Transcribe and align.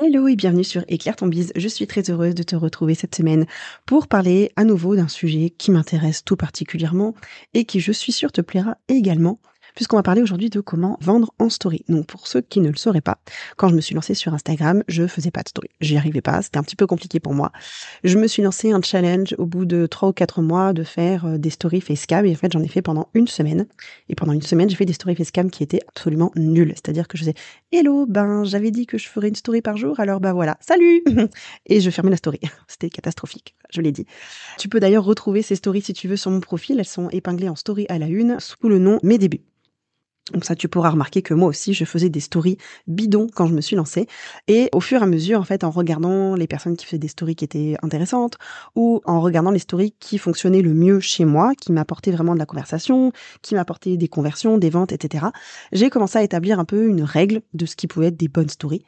Hello 0.00 0.26
et 0.26 0.34
bienvenue 0.34 0.64
sur 0.64 0.82
Éclaire 0.88 1.14
ton 1.14 1.28
bise. 1.28 1.52
Je 1.54 1.68
suis 1.68 1.86
très 1.86 2.10
heureuse 2.10 2.34
de 2.34 2.42
te 2.42 2.56
retrouver 2.56 2.96
cette 2.96 3.14
semaine 3.14 3.46
pour 3.86 4.08
parler 4.08 4.50
à 4.56 4.64
nouveau 4.64 4.96
d'un 4.96 5.06
sujet 5.06 5.50
qui 5.50 5.70
m'intéresse 5.70 6.24
tout 6.24 6.34
particulièrement 6.34 7.14
et 7.54 7.64
qui 7.64 7.78
je 7.78 7.92
suis 7.92 8.10
sûre 8.10 8.32
te 8.32 8.40
plaira 8.40 8.76
également 8.88 9.38
puisqu'on 9.74 9.96
va 9.96 10.02
parler 10.02 10.22
aujourd'hui 10.22 10.50
de 10.50 10.60
comment 10.60 10.96
vendre 11.00 11.32
en 11.38 11.48
story. 11.48 11.84
Donc 11.88 12.06
pour 12.06 12.26
ceux 12.26 12.40
qui 12.40 12.60
ne 12.60 12.68
le 12.68 12.76
sauraient 12.76 13.00
pas, 13.00 13.18
quand 13.56 13.68
je 13.68 13.74
me 13.74 13.80
suis 13.80 13.94
lancée 13.94 14.14
sur 14.14 14.32
Instagram, 14.34 14.82
je 14.88 15.06
faisais 15.06 15.30
pas 15.30 15.42
de 15.42 15.48
story. 15.48 15.68
J'y 15.80 15.96
arrivais 15.96 16.20
pas, 16.20 16.42
c'était 16.42 16.58
un 16.58 16.62
petit 16.62 16.76
peu 16.76 16.86
compliqué 16.86 17.20
pour 17.20 17.34
moi. 17.34 17.52
Je 18.04 18.18
me 18.18 18.26
suis 18.26 18.42
lancé 18.42 18.72
un 18.72 18.82
challenge 18.82 19.34
au 19.38 19.46
bout 19.46 19.64
de 19.64 19.86
trois 19.86 20.08
ou 20.10 20.12
quatre 20.12 20.42
mois 20.42 20.72
de 20.72 20.84
faire 20.84 21.26
euh, 21.26 21.38
des 21.38 21.50
stories 21.50 21.80
facecam 21.80 22.24
et 22.26 22.32
en 22.32 22.36
fait 22.36 22.52
j'en 22.52 22.62
ai 22.62 22.68
fait 22.68 22.82
pendant 22.82 23.08
une 23.14 23.28
semaine. 23.28 23.66
Et 24.08 24.14
pendant 24.14 24.32
une 24.32 24.42
semaine, 24.42 24.68
j'ai 24.68 24.76
fait 24.76 24.84
des 24.84 24.92
stories 24.92 25.16
facecam 25.16 25.50
qui 25.50 25.62
étaient 25.62 25.80
absolument 25.88 26.32
nulles. 26.36 26.72
C'est-à-dire 26.74 27.08
que 27.08 27.16
je 27.16 27.22
faisais 27.22 27.34
Hello, 27.72 28.06
ben 28.06 28.44
j'avais 28.44 28.70
dit 28.70 28.86
que 28.86 28.98
je 28.98 29.08
ferais 29.08 29.28
une 29.28 29.34
story 29.34 29.62
par 29.62 29.76
jour, 29.76 29.98
alors 30.00 30.20
ben 30.20 30.32
voilà, 30.32 30.56
salut 30.60 31.02
Et 31.66 31.80
je 31.80 31.90
fermais 31.90 32.10
la 32.10 32.16
story. 32.16 32.40
C'était 32.68 32.90
catastrophique, 32.90 33.54
je 33.70 33.80
l'ai 33.80 33.92
dit. 33.92 34.06
Tu 34.58 34.68
peux 34.68 34.80
d'ailleurs 34.80 35.04
retrouver 35.04 35.42
ces 35.42 35.56
stories 35.56 35.82
si 35.82 35.92
tu 35.92 36.08
veux 36.08 36.16
sur 36.16 36.30
mon 36.30 36.40
profil, 36.40 36.78
elles 36.78 36.84
sont 36.84 37.08
épinglées 37.10 37.48
en 37.48 37.56
story 37.56 37.86
à 37.88 37.98
la 37.98 38.06
une 38.06 38.38
sous 38.40 38.68
le 38.68 38.78
nom 38.78 38.98
Mes 39.02 39.18
débuts. 39.18 39.42
Donc 40.32 40.46
ça, 40.46 40.56
tu 40.56 40.68
pourras 40.68 40.88
remarquer 40.88 41.20
que 41.20 41.34
moi 41.34 41.48
aussi, 41.48 41.74
je 41.74 41.84
faisais 41.84 42.08
des 42.08 42.20
stories 42.20 42.56
bidons 42.86 43.26
quand 43.32 43.46
je 43.46 43.52
me 43.52 43.60
suis 43.60 43.76
lancée. 43.76 44.06
Et 44.48 44.70
au 44.72 44.80
fur 44.80 45.00
et 45.00 45.04
à 45.04 45.06
mesure, 45.06 45.38
en 45.38 45.44
fait, 45.44 45.64
en 45.64 45.70
regardant 45.70 46.34
les 46.34 46.46
personnes 46.46 46.76
qui 46.76 46.86
faisaient 46.86 46.98
des 46.98 47.08
stories 47.08 47.36
qui 47.36 47.44
étaient 47.44 47.76
intéressantes, 47.82 48.38
ou 48.74 49.02
en 49.04 49.20
regardant 49.20 49.50
les 49.50 49.58
stories 49.58 49.94
qui 50.00 50.16
fonctionnaient 50.16 50.62
le 50.62 50.72
mieux 50.72 50.98
chez 51.00 51.26
moi, 51.26 51.54
qui 51.54 51.72
m'apportaient 51.72 52.10
vraiment 52.10 52.32
de 52.32 52.38
la 52.38 52.46
conversation, 52.46 53.12
qui 53.42 53.54
m'apportaient 53.54 53.98
des 53.98 54.08
conversions, 54.08 54.56
des 54.56 54.70
ventes, 54.70 54.92
etc., 54.92 55.26
j'ai 55.72 55.90
commencé 55.90 56.18
à 56.18 56.22
établir 56.22 56.58
un 56.58 56.64
peu 56.64 56.86
une 56.86 57.02
règle 57.02 57.42
de 57.52 57.66
ce 57.66 57.76
qui 57.76 57.86
pouvait 57.86 58.06
être 58.06 58.16
des 58.16 58.28
bonnes 58.28 58.48
stories, 58.48 58.84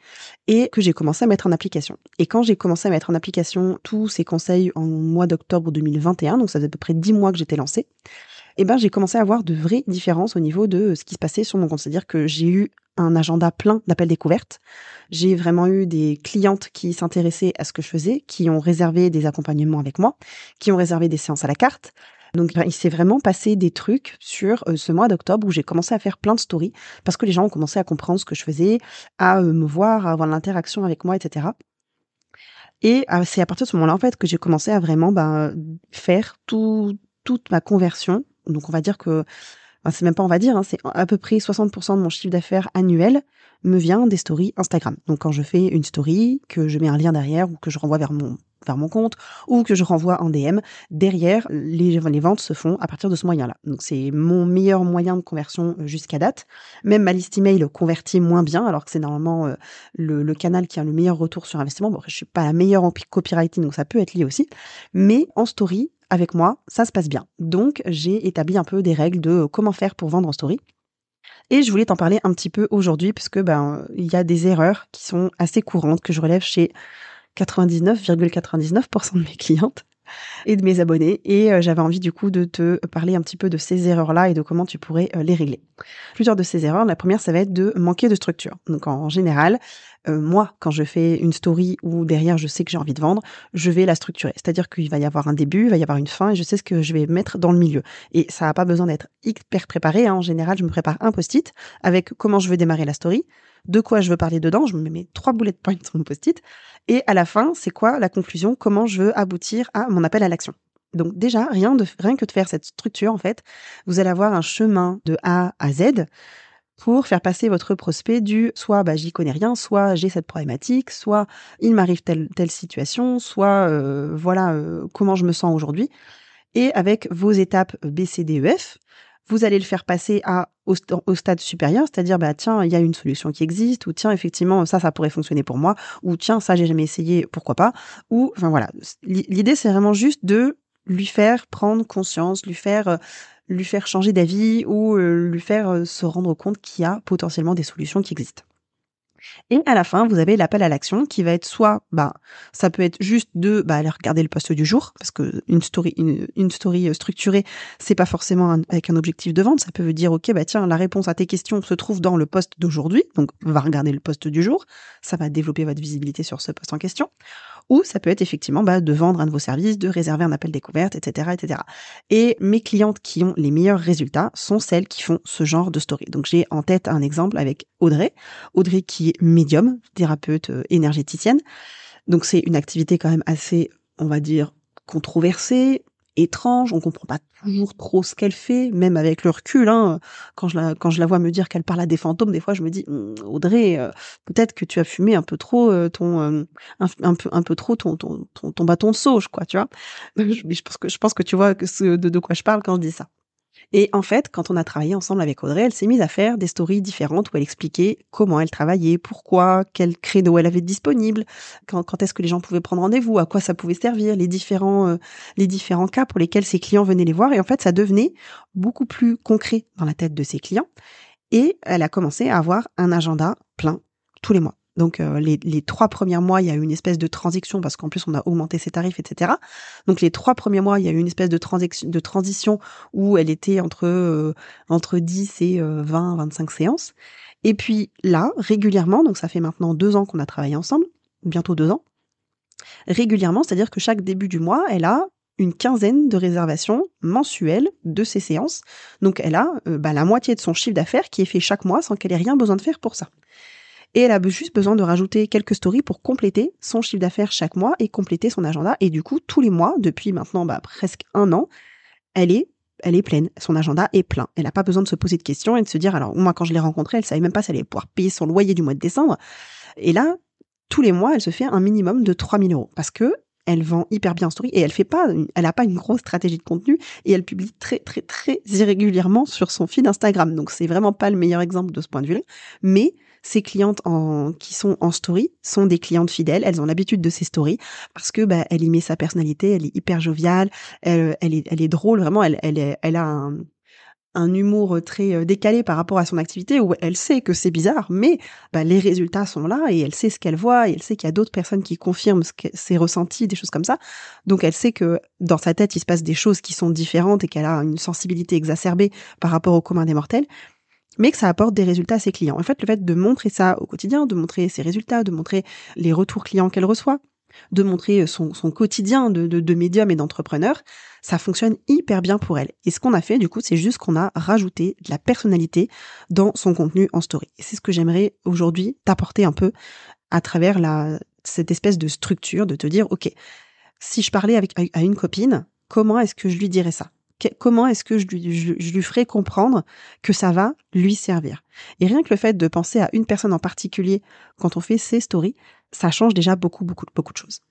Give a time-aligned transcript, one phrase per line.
[0.47, 1.97] et que j'ai commencé à mettre en application.
[2.17, 6.39] Et quand j'ai commencé à mettre en application tous ces conseils en mois d'octobre 2021,
[6.39, 7.85] donc ça faisait à peu près dix mois que j'étais lancée,
[8.57, 11.19] eh ben j'ai commencé à avoir de vraies différences au niveau de ce qui se
[11.19, 11.79] passait sur mon compte.
[11.79, 14.59] C'est-à-dire que j'ai eu un agenda plein d'appels découvertes.
[15.11, 19.09] J'ai vraiment eu des clientes qui s'intéressaient à ce que je faisais, qui ont réservé
[19.09, 20.17] des accompagnements avec moi,
[20.59, 21.93] qui ont réservé des séances à la carte.
[22.33, 25.95] Donc il s'est vraiment passé des trucs sur euh, ce mois d'octobre où j'ai commencé
[25.95, 28.35] à faire plein de stories parce que les gens ont commencé à comprendre ce que
[28.35, 28.79] je faisais,
[29.17, 31.47] à euh, me voir, à avoir l'interaction avec moi, etc.
[32.81, 35.11] Et euh, c'est à partir de ce moment-là en fait que j'ai commencé à vraiment
[35.11, 35.55] ben,
[35.91, 39.23] faire tout, toute ma conversion donc on va dire que,
[39.91, 42.31] c'est même pas on va dire, hein, c'est à peu près 60% de mon chiffre
[42.31, 43.21] d'affaires annuel
[43.63, 44.97] me vient des stories Instagram.
[45.07, 47.79] Donc quand je fais une story, que je mets un lien derrière ou que je
[47.79, 48.37] renvoie vers mon
[48.89, 49.13] compte
[49.47, 50.59] ou que je renvoie en DM,
[50.91, 53.55] derrière les, ventes se font à partir de ce moyen-là.
[53.63, 56.47] Donc c'est mon meilleur moyen de conversion euh, jusqu'à date.
[56.83, 59.55] Même ma liste email convertit moins bien alors que c'est normalement euh,
[59.93, 61.91] le, le, canal qui a le meilleur retour sur investissement.
[61.91, 64.47] Bon, je suis pas la meilleure en copywriting donc ça peut être lié aussi,
[64.93, 67.27] mais en story, avec moi, ça se passe bien.
[67.39, 70.59] Donc, j'ai établi un peu des règles de comment faire pour vendre en story.
[71.49, 74.47] Et je voulais t'en parler un petit peu aujourd'hui puisque ben il y a des
[74.47, 76.71] erreurs qui sont assez courantes que je relève chez
[77.37, 79.85] 99,99% de mes clientes
[80.45, 81.21] et de mes abonnés.
[81.25, 84.29] Et euh, j'avais envie du coup de te parler un petit peu de ces erreurs-là
[84.29, 85.61] et de comment tu pourrais euh, les régler.
[86.15, 86.85] Plusieurs de ces erreurs.
[86.85, 88.55] La première, ça va être de manquer de structure.
[88.67, 89.59] Donc en général,
[90.07, 93.01] euh, moi, quand je fais une story où derrière je sais que j'ai envie de
[93.01, 93.21] vendre,
[93.53, 94.33] je vais la structurer.
[94.35, 96.43] C'est-à-dire qu'il va y avoir un début, il va y avoir une fin et je
[96.43, 97.83] sais ce que je vais mettre dans le milieu.
[98.13, 100.07] Et ça n'a pas besoin d'être hyper préparé.
[100.07, 100.15] Hein.
[100.15, 101.53] En général, je me prépare un post-it
[101.83, 103.25] avec comment je veux démarrer la story,
[103.67, 106.41] de quoi je veux parler dedans, je me mets trois bullet points sur mon post-it,
[106.87, 110.23] et à la fin, c'est quoi la conclusion, comment je veux aboutir à mon appel
[110.23, 110.53] à l'action?
[110.93, 113.43] Donc déjà, rien, de, rien que de faire cette structure, en fait,
[113.85, 116.05] vous allez avoir un chemin de A à Z
[116.77, 120.91] pour faire passer votre prospect du soit bah, j'y connais rien, soit j'ai cette problématique,
[120.91, 121.27] soit
[121.59, 125.89] il m'arrive telle, telle situation, soit euh, voilà euh, comment je me sens aujourd'hui.
[126.53, 128.77] Et avec vos étapes B, C, D, E, F,
[129.27, 132.79] vous allez le faire passer à au, stade supérieur, c'est-à-dire bah tiens il y a
[132.79, 136.41] une solution qui existe ou tiens effectivement ça ça pourrait fonctionner pour moi ou tiens
[136.41, 137.71] ça j'ai jamais essayé pourquoi pas
[138.09, 138.69] ou enfin voilà
[139.03, 140.57] l'idée c'est vraiment juste de
[140.87, 142.97] lui faire prendre conscience, lui faire euh,
[143.47, 147.01] lui faire changer d'avis ou euh, lui faire euh, se rendre compte qu'il y a
[147.05, 148.43] potentiellement des solutions qui existent.
[149.49, 152.13] Et à la fin, vous avez l'appel à l'action qui va être soit, bah,
[152.53, 155.61] ça peut être juste de, bah, aller regarder le poste du jour, parce que une
[155.61, 157.43] story, une, story euh, structurée,
[157.79, 159.59] c'est pas forcément avec un objectif de vente.
[159.61, 162.25] Ça peut dire, ok, bah tiens, la réponse à tes questions se trouve dans le
[162.25, 164.65] poste d'aujourd'hui, donc va regarder le poste du jour.
[165.01, 167.09] Ça va développer votre visibilité sur ce poste en question
[167.69, 170.31] ou ça peut être effectivement bah, de vendre un de vos services, de réserver un
[170.31, 171.61] appel découverte, etc., etc.
[172.09, 175.79] Et mes clientes qui ont les meilleurs résultats sont celles qui font ce genre de
[175.79, 176.05] story.
[176.09, 178.13] Donc j'ai en tête un exemple avec Audrey,
[178.53, 181.39] Audrey qui est médium, thérapeute euh, énergéticienne.
[182.07, 184.53] Donc c'est une activité quand même assez, on va dire,
[184.85, 185.83] controversée,
[186.17, 189.69] étrange, on comprend pas toujours trop ce qu'elle fait, même avec le recul.
[189.69, 189.99] Hein,
[190.35, 192.39] quand je la quand je la vois me dire qu'elle parle à des fantômes, des
[192.39, 193.91] fois je me dis hum, Audrey, euh,
[194.25, 196.43] peut-être que tu as fumé un peu trop euh, ton euh,
[196.79, 199.69] un, peu un peu trop ton ton, ton, bâton de sauge, quoi, tu vois.
[200.17, 201.65] Je, pense que je pense que tu vois que
[201.95, 203.07] de, de quoi je parle quand je dis ça.
[203.73, 206.37] Et en fait, quand on a travaillé ensemble avec Audrey, elle s'est mise à faire
[206.37, 211.25] des stories différentes où elle expliquait comment elle travaillait, pourquoi, quel créneau elle avait disponible,
[211.67, 214.87] quand, est-ce que les gens pouvaient prendre rendez-vous, à quoi ça pouvait servir, les différents,
[214.87, 214.97] euh,
[215.37, 217.33] les différents cas pour lesquels ses clients venaient les voir.
[217.33, 218.13] Et en fait, ça devenait
[218.55, 220.67] beaucoup plus concret dans la tête de ses clients.
[221.31, 223.81] Et elle a commencé à avoir un agenda plein
[224.21, 224.55] tous les mois.
[224.77, 227.75] Donc euh, les, trois premiers mois, il y a eu une espèce de transition parce
[227.75, 229.33] qu'en plus on a augmenté ses tarifs, etc.
[229.87, 232.59] Donc les trois premiers mois, il y a eu une espèce de, transition, de transition
[232.93, 234.33] où elle était entre euh,
[234.69, 236.93] entre 10 et 20, euh, 25 séances.
[237.43, 240.85] Et puis là, régulièrement, donc ça fait maintenant deux ans qu'on a travaillé ensemble,
[241.23, 241.83] bientôt deux ans,
[242.87, 245.05] régulièrement, c'est-à-dire que chaque début du mois, elle a
[245.39, 248.61] une quinzaine de réservations mensuelles de ses séances.
[249.01, 251.83] Donc elle a bah, la moitié de son chiffre d'affaires qui est fait chaque mois
[251.83, 253.09] sans qu'elle ait rien besoin de faire pour ça
[253.93, 257.55] et elle a juste besoin de rajouter quelques stories pour compléter son chiffre d'affaires chaque
[257.55, 258.77] mois et compléter son agenda.
[258.79, 261.49] Et du coup, tous les mois, depuis maintenant bah, presque un an,
[262.13, 262.49] elle est
[262.83, 264.27] elle est pleine, son agenda est plein.
[264.35, 266.33] Elle n'a pas besoin de se poser de questions et de se dire, alors moi
[266.33, 268.53] quand je l'ai rencontrée, elle savait même pas si elle allait pouvoir payer son loyer
[268.53, 269.17] du mois de décembre.
[269.77, 270.15] Et là,
[270.69, 273.13] tous les mois, elle se fait un minimum de 3000 euros parce que
[273.47, 276.01] elle vend hyper bien en story et elle fait pas, elle a pas une grosse
[276.01, 280.35] stratégie de contenu et elle publie très très très irrégulièrement sur son feed Instagram.
[280.35, 282.19] Donc c'est vraiment pas le meilleur exemple de ce point de vue-là,
[282.61, 282.93] mais
[283.27, 286.43] ces clientes en, qui sont en story sont des clientes fidèles.
[286.45, 287.57] Elles ont l'habitude de ces stories
[287.93, 290.49] parce que bah, elle y met sa personnalité, elle est hyper joviale,
[290.81, 293.29] elle, est, drôle, vraiment, elle, a
[294.15, 297.51] un, humour très euh, décalé par rapport à son activité où elle sait que c'est
[297.51, 298.17] bizarre, mais
[298.53, 301.07] bah, les résultats sont là et elle sait ce qu'elle voit et elle sait qu'il
[301.07, 302.23] y a d'autres personnes qui confirment
[302.53, 303.77] ses ressentis, des choses comme ça.
[304.25, 307.25] Donc elle sait que dans sa tête, il se passe des choses qui sont différentes
[307.25, 310.25] et qu'elle a une sensibilité exacerbée par rapport au commun des mortels
[310.97, 312.37] mais que ça apporte des résultats à ses clients.
[312.37, 315.43] En fait, le fait de montrer ça au quotidien, de montrer ses résultats, de montrer
[315.75, 316.99] les retours clients qu'elle reçoit,
[317.51, 320.61] de montrer son, son quotidien de, de, de médium et d'entrepreneur,
[321.01, 322.51] ça fonctionne hyper bien pour elle.
[322.65, 325.69] Et ce qu'on a fait, du coup, c'est juste qu'on a rajouté de la personnalité
[326.09, 327.27] dans son contenu en story.
[327.37, 329.51] Et c'est ce que j'aimerais aujourd'hui t'apporter un peu
[330.11, 333.09] à travers la, cette espèce de structure, de te dire, OK,
[333.79, 336.91] si je parlais avec, à une copine, comment est-ce que je lui dirais ça?
[337.39, 339.63] Comment est-ce que je lui, ferai comprendre
[340.01, 341.43] que ça va lui servir?
[341.79, 344.01] Et rien que le fait de penser à une personne en particulier
[344.37, 345.35] quand on fait ses stories,
[345.71, 347.41] ça change déjà beaucoup, beaucoup, beaucoup de choses.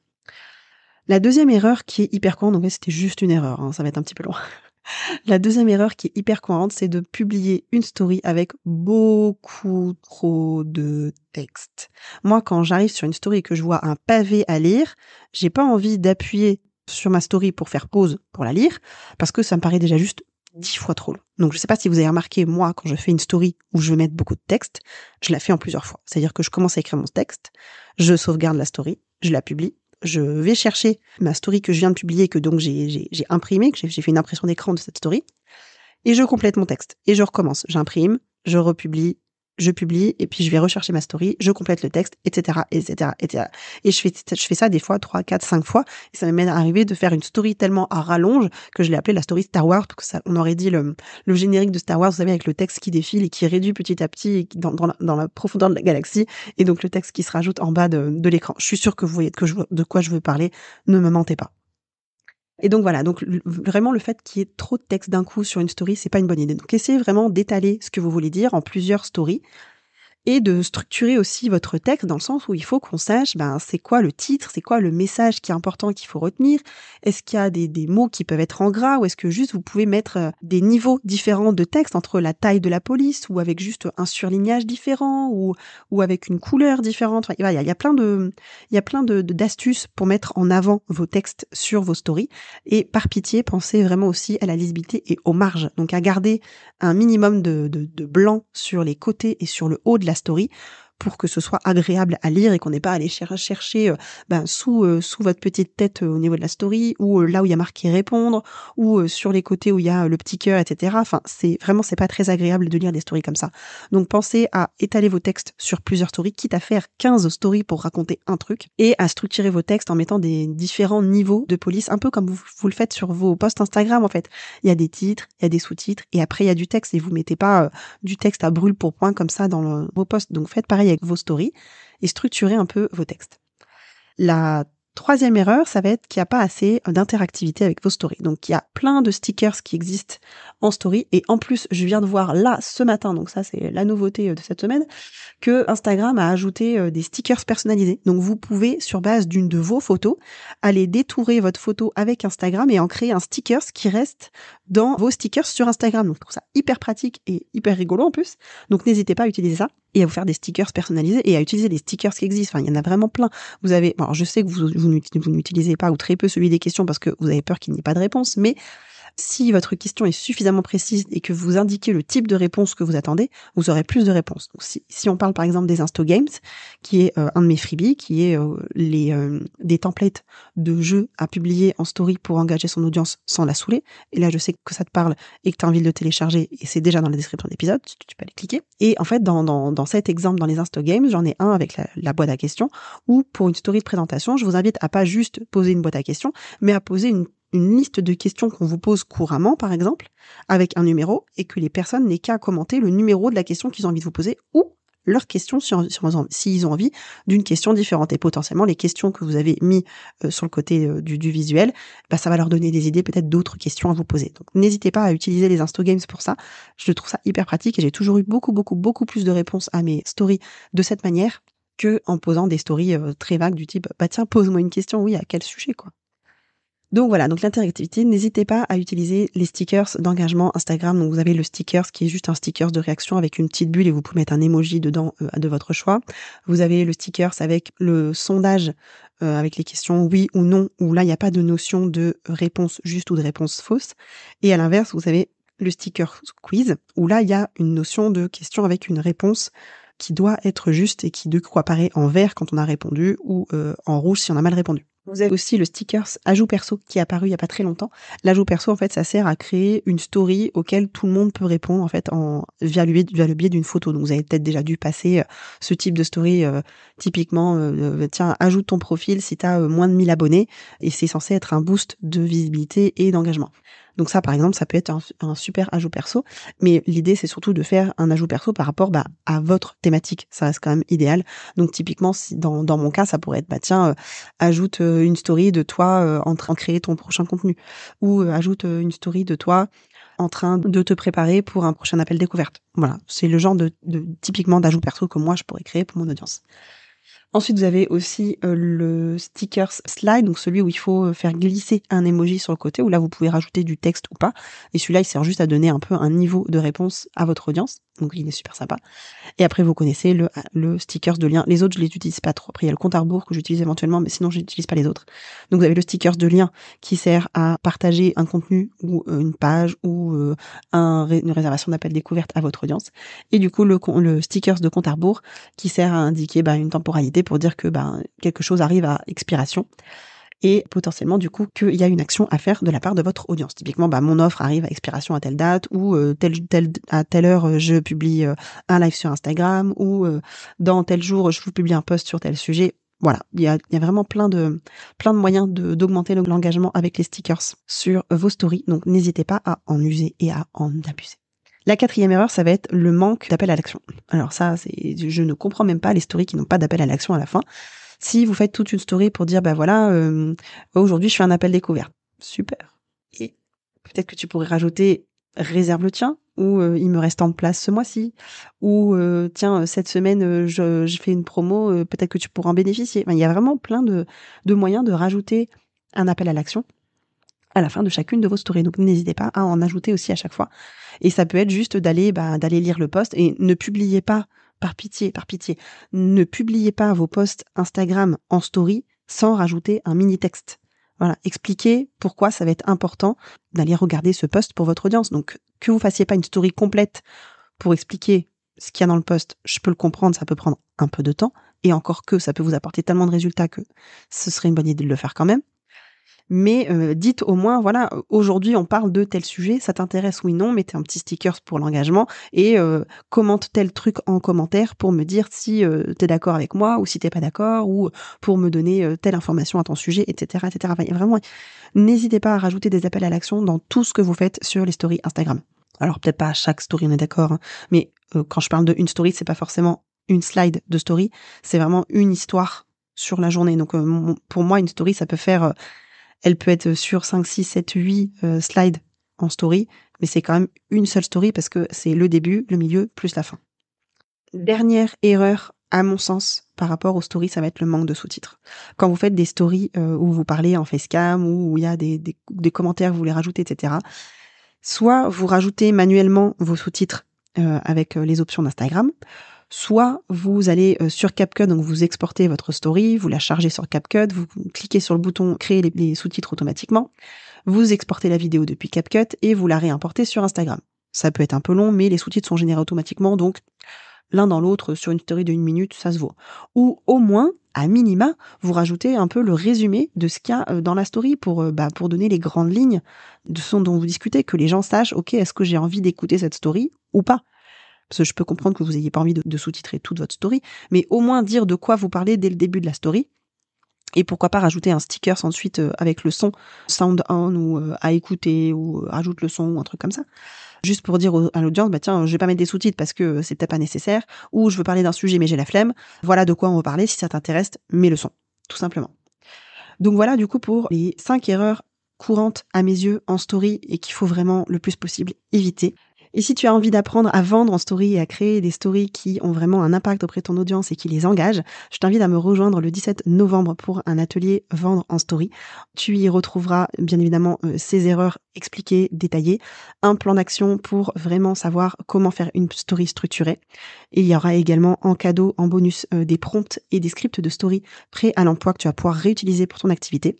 [1.08, 3.88] La deuxième erreur qui est hyper courante, donc c'était juste une erreur, hein, ça va
[3.88, 4.34] être un petit peu long.
[5.26, 10.62] La deuxième erreur qui est hyper courante, c'est de publier une story avec beaucoup trop
[10.64, 11.90] de texte.
[12.22, 14.94] Moi, quand j'arrive sur une story et que je vois un pavé à lire,
[15.32, 18.78] j'ai pas envie d'appuyer sur ma story pour faire pause pour la lire,
[19.18, 20.22] parce que ça me paraît déjà juste
[20.54, 21.20] dix fois trop long.
[21.38, 23.80] Donc je sais pas si vous avez remarqué, moi, quand je fais une story où
[23.80, 24.80] je veux mettre beaucoup de texte,
[25.22, 26.00] je la fais en plusieurs fois.
[26.06, 27.52] C'est-à-dire que je commence à écrire mon texte,
[27.98, 31.90] je sauvegarde la story, je la publie, je vais chercher ma story que je viens
[31.90, 35.24] de publier, que donc j'ai imprimé, que j'ai fait une impression d'écran de cette story,
[36.04, 36.96] et je complète mon texte.
[37.06, 37.64] Et je recommence.
[37.68, 39.18] J'imprime, je republie,
[39.58, 43.11] je publie et puis je vais rechercher ma story, je complète le texte, etc., etc.,
[43.20, 43.44] etc.
[43.85, 46.47] Et je fais, je fais ça des fois trois, quatre, cinq fois et ça m'est
[46.47, 49.67] arrivé de faire une story tellement à rallonge que je l'ai appelée la story Star
[49.67, 50.94] Wars que ça, on aurait dit le,
[51.25, 53.73] le générique de Star Wars, vous savez, avec le texte qui défile et qui réduit
[53.73, 56.26] petit à petit dans, dans, la, profondeur de la galaxie
[56.58, 58.55] et donc le texte qui se rajoute en bas de, de l'écran.
[58.58, 60.50] Je suis sûre que vous voyez de quoi je veux parler.
[60.87, 61.56] Ne me mentez pas.
[62.62, 65.44] Et donc voilà, donc vraiment le fait qu'il y ait trop de texte d'un coup
[65.44, 66.55] sur une story, c'est pas une bonne idée.
[66.55, 69.43] Donc essayez vraiment d'étaler ce que vous voulez dire en plusieurs stories
[70.26, 73.58] et de structurer aussi votre texte dans le sens où il faut qu'on sache ben
[73.60, 76.60] c'est quoi le titre, c'est quoi le message qui est important qu'il faut retenir,
[77.04, 79.52] est-ce qu'il y a des, mots qui peuvent être en gras ou est-ce que juste
[79.52, 83.28] vous pouvez mettre euh, des niveaux différents de texte entre la taille de la police
[83.28, 85.54] ou avec juste un surlignage différent ou
[85.92, 87.30] ou avec une couleur différente?
[87.38, 88.32] il y a, il y a plein de
[88.70, 92.28] il y a plein de d'astuces pour mettre en avant vos textes sur vos stories
[92.64, 95.70] et par pitié pensez vraiment aussi à la lisibilité et aux marges.
[95.76, 96.40] Donc à garder
[96.80, 100.51] un minimum de, de blanc sur les côtés et sur le haut de la story
[100.98, 103.96] pour que ce soit agréable à lire et qu'on n'ait pas à aller chercher euh,
[104.29, 107.43] ben, sous euh, sous votre petite tête euh, au niveau de la story ou là
[107.43, 108.43] où il y a marqué répondre
[108.76, 111.82] ou sur les côtés où il y a le petit cœur etc enfin c'est vraiment
[111.82, 113.50] c'est pas très agréable de lire des stories comme ça.
[113.93, 117.82] Donc pensez à étaler vos textes sur plusieurs stories quitte à faire 15 stories pour
[117.82, 121.91] raconter un truc et à structurer vos textes en mettant des différents niveaux de police
[121.91, 124.29] un peu comme vous, vous le faites sur vos posts Instagram en fait.
[124.62, 126.55] Il y a des titres il y a des sous-titres et après il y a
[126.55, 127.70] du texte et vous mettez pas
[128.03, 130.32] du texte à brûle pour point comme ça dans vos posts.
[130.32, 131.52] Donc faites pareil avec vos stories
[132.02, 133.40] et structurer un peu vos textes.
[134.96, 138.17] Troisième erreur, ça va être qu'il n'y a pas assez d'interactivité avec vos stories.
[138.20, 140.15] Donc il y a plein de stickers qui existent
[140.62, 143.70] en story et en plus je viens de voir là ce matin, donc ça c'est
[143.70, 144.86] la nouveauté euh, de cette semaine,
[145.43, 148.00] que Instagram a ajouté euh, des stickers personnalisés.
[148.06, 150.17] Donc vous pouvez sur base d'une de vos photos
[150.62, 154.32] aller détourer votre photo avec Instagram et en créer un stickers qui reste
[154.67, 156.06] dans vos stickers sur Instagram.
[156.06, 158.36] Donc je trouve ça hyper pratique et hyper rigolo en plus.
[158.70, 161.41] Donc n'hésitez pas à utiliser ça et à vous faire des stickers personnalisés et à
[161.41, 162.58] utiliser les stickers qui existent.
[162.58, 163.31] Enfin, il y en a vraiment plein.
[163.62, 166.58] Vous avez, alors je sais que vous, vous n'utilisez pas ou très peu celui des
[166.58, 168.55] questions parce que vous avez peur qu'il n'y ait pas de réponse, mais
[169.19, 172.85] si votre question est suffisamment précise et que vous indiquez le type de réponse que
[172.85, 174.49] vous attendez, vous aurez plus de réponses.
[174.58, 176.29] si, on parle par exemple des Insto Games,
[176.82, 180.25] qui est euh, un de mes freebies, qui est euh, les euh, des templates
[180.56, 183.82] de jeux à publier en story pour engager son audience sans la saouler.
[184.13, 185.93] Et là, je sais que ça te parle et que tu as envie de le
[185.93, 188.63] télécharger et c'est déjà dans la description de l'épisode, tu, peux aller cliquer.
[188.81, 191.51] Et en fait, dans, dans, dans cet exemple, dans les Insto Games, j'en ai un
[191.51, 192.69] avec la, la boîte à questions
[193.08, 195.96] où pour une story de présentation, je vous invite à pas juste poser une boîte
[195.96, 199.72] à questions, mais à poser une une liste de questions qu'on vous pose couramment, par
[199.72, 200.08] exemple,
[200.48, 203.70] avec un numéro, et que les personnes n'aient qu'à commenter le numéro de la question
[203.70, 204.76] qu'ils ont envie de vous poser ou
[205.06, 206.91] leur question s'ils ont envie
[207.26, 208.12] d'une question différente.
[208.12, 209.84] Et potentiellement, les questions que vous avez mis
[210.24, 211.72] euh, sur le côté euh, du, visuel,
[212.10, 214.32] bah, ça va leur donner des idées, peut-être d'autres questions à vous poser.
[214.36, 216.36] Donc, n'hésitez pas à utiliser les Insto Games pour ça.
[216.76, 219.70] Je trouve ça hyper pratique et j'ai toujours eu beaucoup, beaucoup, beaucoup plus de réponses
[219.72, 220.41] à mes stories
[220.74, 221.43] de cette manière
[221.79, 225.03] que en posant des stories euh, très vagues du type, bah tiens, pose-moi une question,
[225.03, 225.93] oui, à quel sujet, quoi?
[226.96, 230.98] Donc voilà, donc l'interactivité, n'hésitez pas à utiliser les stickers d'engagement Instagram.
[230.98, 233.70] Donc vous avez le stickers qui est juste un stickers de réaction avec une petite
[233.70, 236.00] bulle et vous pouvez mettre un emoji dedans euh, de votre choix.
[236.46, 238.72] Vous avez le stickers avec le sondage
[239.22, 241.84] euh, avec les questions oui ou non, où là il n'y a pas de notion
[241.84, 243.93] de réponse juste ou de réponse fausse.
[244.41, 248.08] Et à l'inverse, vous avez le sticker quiz, où là il y a une notion
[248.10, 249.50] de question avec une réponse
[249.98, 253.19] qui doit être juste et qui de coup apparaît en vert quand on a répondu
[253.22, 254.86] ou euh, en rouge si on a mal répondu.
[255.06, 257.63] Vous avez aussi le stickers ajout perso qui est apparu il y a pas très
[257.63, 257.91] longtemps.
[258.25, 261.44] L'ajout perso, en fait, ça sert à créer une story auquel tout le monde peut
[261.44, 263.93] répondre, en fait, en, via, le, biais d'une photo.
[263.93, 265.25] Donc, vous avez peut-être déjà dû passer euh,
[265.60, 266.60] ce type de story, euh,
[266.98, 270.48] typiquement, euh, tiens, ajoute ton profil si tu as moins de 1000 abonnés.
[270.81, 273.53] Et c'est censé être un boost de visibilité et d'engagement.
[273.96, 276.24] Donc ça, par exemple, ça peut être un, super ajout perso.
[276.60, 280.26] Mais l'idée, c'est surtout de faire un ajout perso par rapport bah, à votre thématique.
[280.31, 281.24] Ça reste quand même idéal.
[281.56, 283.94] Donc typiquement, si dans, mon cas, ça pourrait être, bah tiens, euh,
[284.38, 287.56] ajoute euh, une story de toi euh, en train de créer ton prochain contenu.
[288.00, 289.69] Ou ajoute une story de toi
[290.19, 292.62] en train de te préparer pour un prochain appel découverte.
[292.74, 295.98] Voilà, c'est le genre de, de typiquement d'ajout perso que moi je pourrais créer pour
[295.98, 296.43] mon audience.
[297.36, 301.34] Ensuite, vous avez aussi euh, le stickers slide, donc celui où il faut euh, faire
[301.34, 304.32] glisser un emoji sur le côté, où là vous pouvez rajouter du texte ou pas.
[304.72, 307.50] Et celui-là, il sert juste à donner un peu un niveau de réponse à votre
[307.50, 307.76] audience.
[308.00, 308.76] Donc il est super sympa.
[309.36, 311.44] Et après, vous connaissez le, le stickers de lien.
[311.46, 312.50] Les autres, je les utilise pas trop.
[312.50, 314.66] Après, il y a le compte à rebours que j'utilise éventuellement, mais sinon, je n'utilise
[314.66, 315.05] pas les autres.
[315.50, 316.50] Donc vous avez le stickers de lien
[316.81, 320.14] qui sert à partager un contenu ou euh, une page ou
[320.72, 322.93] un, une réservation d'appel découverte à votre audience.
[323.31, 325.20] Et du coup, le, le stickers de compte à rebours
[325.58, 329.02] qui sert à indiquer bah, une temporalité pour dire que ben, quelque chose arrive à
[329.06, 329.66] expiration
[330.42, 333.02] et potentiellement du coup qu'il y a une action à faire de la part de
[333.02, 333.54] votre audience.
[333.54, 336.14] Typiquement, bah, mon offre arrive à expiration à telle date ou euh,
[336.88, 338.34] à telle heure euh, je publie euh,
[338.68, 340.06] un live sur Instagram ou
[340.58, 342.74] dans tel jour je vous publie un post sur tel sujet.
[343.00, 344.60] Voilà, il y a, y a vraiment plein de
[344.96, 348.64] plein de moyens d'augmenter l'engagement avec les stickers sur vos stories.
[348.68, 351.16] Donc n'hésitez pas à en user et à en abuser.
[351.67, 353.81] La quatrième erreur, ça va être le manque d'appel à l'action.
[354.08, 356.87] Alors ça, c'est, je ne comprends même pas les stories qui n'ont pas d'appel à
[356.87, 357.41] l'action à la fin.
[357.99, 360.35] Si vous faites toute une story pour dire, bah voilà, euh,
[360.75, 362.79] aujourd'hui je fais un appel découverte, super.
[363.19, 363.35] Et
[363.82, 365.06] peut-être que tu pourrais rajouter
[365.37, 368.15] réserve le tien ou euh, il me reste en place ce mois-ci
[368.63, 373.05] ou euh, tiens cette semaine je, fais une promo peut-être que tu pourras en bénéficier
[373.06, 374.06] il y a vraiment plein de
[374.46, 375.51] moyens de rajouter
[375.93, 376.65] un appel à l'action
[377.56, 378.63] à la fin de chacune de vos stories.
[378.63, 380.51] Donc n'hésitez pas à en ajouter aussi à chaque fois.
[381.01, 384.27] Et ça peut être juste d'aller bah, d'aller lire le post et ne publiez pas
[384.60, 385.58] par pitié, par pitié,
[385.93, 390.58] ne publiez pas vos posts Instagram en story sans rajouter un mini texte.
[390.98, 393.17] Voilà, expliquez pourquoi ça va être important
[393.53, 395.10] d'aller regarder ce post pour votre audience.
[395.10, 397.03] Donc que vous fassiez pas une story complète
[397.58, 400.34] pour expliquer ce qu'il y a dans le post, je peux le comprendre, ça peut
[400.34, 401.32] prendre un peu de temps,
[401.63, 403.60] et encore que ça peut vous apporter tellement de résultats que
[404.08, 405.43] ce serait une bonne idée de le faire quand même
[406.28, 410.32] mais euh, dites au moins, voilà, aujourd'hui on parle de tel sujet, ça t'intéresse oui
[410.32, 414.92] non, mettez un petit sticker pour l'engagement et euh, commente tel truc en commentaire pour
[414.92, 417.90] me dire si euh, t'es d'accord avec moi ou si t'es pas d'accord ou
[418.20, 420.74] pour me donner euh, telle information à ton sujet, etc., etc.
[420.90, 421.18] Vraiment,
[421.74, 424.64] n'hésitez pas à rajouter des appels à l'action dans tout ce que vous faites sur
[424.64, 425.40] les stories Instagram.
[425.80, 427.38] Alors peut-être pas à chaque story, on est d'accord, hein,
[427.70, 427.92] mais
[428.28, 431.10] quand je parle de une story, c'est pas forcément une slide de story,
[431.42, 433.56] c'est vraiment une histoire sur la journée.
[433.56, 433.72] Donc
[434.28, 435.52] pour moi, une story, ça peut faire,
[436.23, 438.79] elle peut être sur 5, 6, 7, 8 slides
[439.19, 439.69] en story,
[440.01, 443.15] mais c'est quand même une seule story parce que c'est le début, le milieu, plus
[443.17, 443.39] la fin.
[444.35, 447.94] Dernière erreur, à mon sens, par rapport aux stories, ça va être le manque de
[447.94, 448.41] sous-titres.
[448.77, 451.77] Quand vous faites des stories euh, où vous parlez en facecam, où il y a
[451.77, 452.17] des,
[452.53, 453.75] commentaires, vous les rajoutez, etc.,
[454.63, 457.06] soit vous rajoutez manuellement vos sous-titres
[457.39, 458.91] euh, avec euh, les options d'Instagram,
[459.50, 464.12] soit vous allez sur CapCut, donc vous exportez votre story, vous la chargez sur CapCut,
[464.12, 466.91] vous cliquez sur le bouton créer les sous-titres automatiquement,
[467.46, 470.58] vous exportez la vidéo depuis CapCut et vous la réimportez sur Instagram.
[470.93, 473.38] Ça peut être un peu long, mais les sous-titres sont générés automatiquement, donc
[474.10, 476.12] l'un dans l'autre sur une story d'une minute, ça se vaut.
[476.55, 480.38] Ou au moins, à minima, vous rajoutez un peu le résumé de ce qu'il y
[480.38, 482.82] a euh, dans la story pour, euh, bah, pour donner les grandes lignes
[483.26, 486.19] de ce dont vous discutez, que les gens sachent, ok, est-ce que j'ai envie d'écouter
[486.19, 487.22] cette story ou pas?
[487.88, 490.40] Parce que je peux comprendre que vous n'ayez pas envie de, sous-titrer toute votre story,
[490.70, 493.08] mais au moins dire de quoi vous parlez dès le début de la story,
[493.94, 496.32] et pourquoi pas rajouter un sticker ensuite euh, avec le son
[496.66, 500.02] sound on ou à écouter ou rajoute le son ou un truc comme ça
[500.66, 503.22] juste pour dire à l'audience, bah tiens, je vais pas mettre des sous-titres parce que
[503.22, 504.02] c'est peut-être pas nécessaire,
[504.32, 505.72] ou je veux parler d'un sujet mais j'ai la flemme.
[506.02, 506.86] Voilà de quoi on va parler.
[506.86, 508.10] Si ça t'intéresse, mets le son,
[508.48, 508.90] tout simplement.
[509.81, 511.62] Donc voilà du coup pour les cinq erreurs
[511.98, 515.74] courantes à mes yeux en story et qu'il faut vraiment le plus possible éviter.
[516.18, 518.88] Et si tu as envie d'apprendre à vendre en story et à créer des stories
[518.88, 522.01] qui ont vraiment un impact auprès de ton audience et qui les engagent, je t'invite
[522.01, 525.29] à me rejoindre le 17 novembre pour un atelier vendre en story.
[525.77, 529.40] Tu y retrouveras bien évidemment euh, ces erreurs expliquées, détaillées,
[529.83, 533.38] un plan d'action pour vraiment savoir comment faire une story structurée.
[533.92, 537.29] Il y aura également en cadeau, en bonus, euh, des prompts et des scripts de
[537.29, 540.16] story prêts à l'emploi que tu vas pouvoir réutiliser pour ton activité.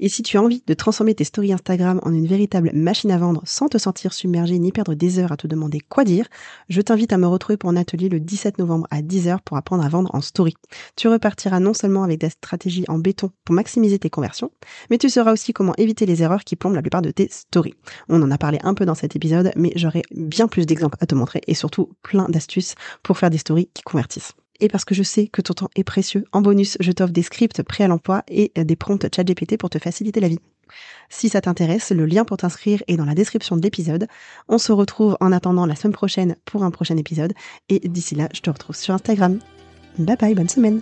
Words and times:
Et 0.00 0.08
si 0.08 0.22
tu 0.22 0.36
as 0.36 0.42
envie 0.42 0.62
de 0.66 0.74
transformer 0.74 1.14
tes 1.14 1.22
stories 1.22 1.52
Instagram 1.52 2.00
en 2.02 2.12
une 2.12 2.26
véritable 2.26 2.72
machine 2.74 3.12
à 3.12 3.18
vendre 3.18 3.42
sans 3.44 3.68
te 3.68 3.78
sentir 3.78 4.12
submergé 4.12 4.58
ni 4.58 4.72
perdre 4.72 4.94
des 4.94 5.20
heures 5.20 5.30
à 5.30 5.36
te 5.36 5.46
demander 5.46 5.78
quoi 5.80 6.02
dire, 6.02 6.26
je 6.68 6.80
t'invite 6.80 7.12
à 7.12 7.16
me 7.16 7.28
retrouver 7.28 7.56
pour 7.56 7.70
un 7.70 7.76
atelier 7.76 8.08
le 8.08 8.18
17 8.18 8.58
novembre 8.58 8.88
à 8.90 9.02
10h 9.02 9.38
pour 9.44 9.56
apprendre 9.56 9.84
à 9.84 9.88
vendre 9.88 10.12
en 10.12 10.20
story. 10.20 10.54
Tu 10.96 11.06
repartiras 11.06 11.60
non 11.60 11.74
seulement 11.74 12.02
avec 12.02 12.18
des 12.18 12.30
stratégies 12.30 12.84
en 12.88 12.98
béton 12.98 13.30
pour 13.44 13.54
maximiser 13.54 14.00
tes 14.00 14.10
conversions, 14.10 14.50
mais 14.90 14.98
tu 14.98 15.08
sauras 15.08 15.32
aussi 15.32 15.52
comment 15.52 15.74
éviter 15.78 16.06
les 16.06 16.24
erreurs 16.24 16.42
qui 16.42 16.56
plombent 16.56 16.74
la 16.74 16.82
plupart 16.82 17.02
de 17.02 17.12
tes 17.12 17.28
stories. 17.30 17.74
On 18.08 18.20
en 18.20 18.32
a 18.32 18.38
parlé 18.38 18.58
un 18.64 18.74
peu 18.74 18.86
dans 18.86 18.96
cet 18.96 19.14
épisode, 19.14 19.52
mais 19.54 19.72
j'aurai 19.76 20.02
bien 20.10 20.48
plus 20.48 20.66
d'exemples 20.66 20.98
à 21.00 21.06
te 21.06 21.14
montrer 21.14 21.40
et 21.46 21.54
surtout 21.54 21.90
plein 22.02 22.28
d'astuces 22.28 22.74
pour 23.04 23.16
faire 23.16 23.30
des 23.30 23.38
stories 23.38 23.68
qui 23.72 23.82
convertissent 23.82 24.32
et 24.60 24.68
parce 24.68 24.84
que 24.84 24.94
je 24.94 25.02
sais 25.02 25.26
que 25.28 25.42
ton 25.42 25.54
temps 25.54 25.70
est 25.76 25.84
précieux, 25.84 26.24
en 26.32 26.40
bonus, 26.40 26.76
je 26.80 26.92
t'offre 26.92 27.12
des 27.12 27.22
scripts 27.22 27.62
prêts 27.62 27.84
à 27.84 27.88
l'emploi 27.88 28.22
et 28.28 28.52
des 28.56 28.76
prompts 28.76 29.06
ChatGPT 29.14 29.56
pour 29.58 29.70
te 29.70 29.78
faciliter 29.78 30.20
la 30.20 30.28
vie. 30.28 30.40
Si 31.08 31.28
ça 31.28 31.40
t'intéresse, 31.40 31.90
le 31.90 32.06
lien 32.06 32.24
pour 32.24 32.36
t'inscrire 32.36 32.82
est 32.88 32.96
dans 32.96 33.04
la 33.04 33.14
description 33.14 33.56
de 33.56 33.62
l'épisode. 33.62 34.06
On 34.48 34.58
se 34.58 34.72
retrouve 34.72 35.16
en 35.20 35.32
attendant 35.32 35.66
la 35.66 35.76
semaine 35.76 35.92
prochaine 35.92 36.36
pour 36.44 36.64
un 36.64 36.70
prochain 36.70 36.96
épisode 36.96 37.32
et 37.68 37.80
d'ici 37.80 38.14
là, 38.14 38.28
je 38.32 38.40
te 38.40 38.50
retrouve 38.50 38.76
sur 38.76 38.94
Instagram. 38.94 39.38
Bye 39.98 40.16
bye, 40.16 40.34
bonne 40.34 40.48
semaine 40.48 40.80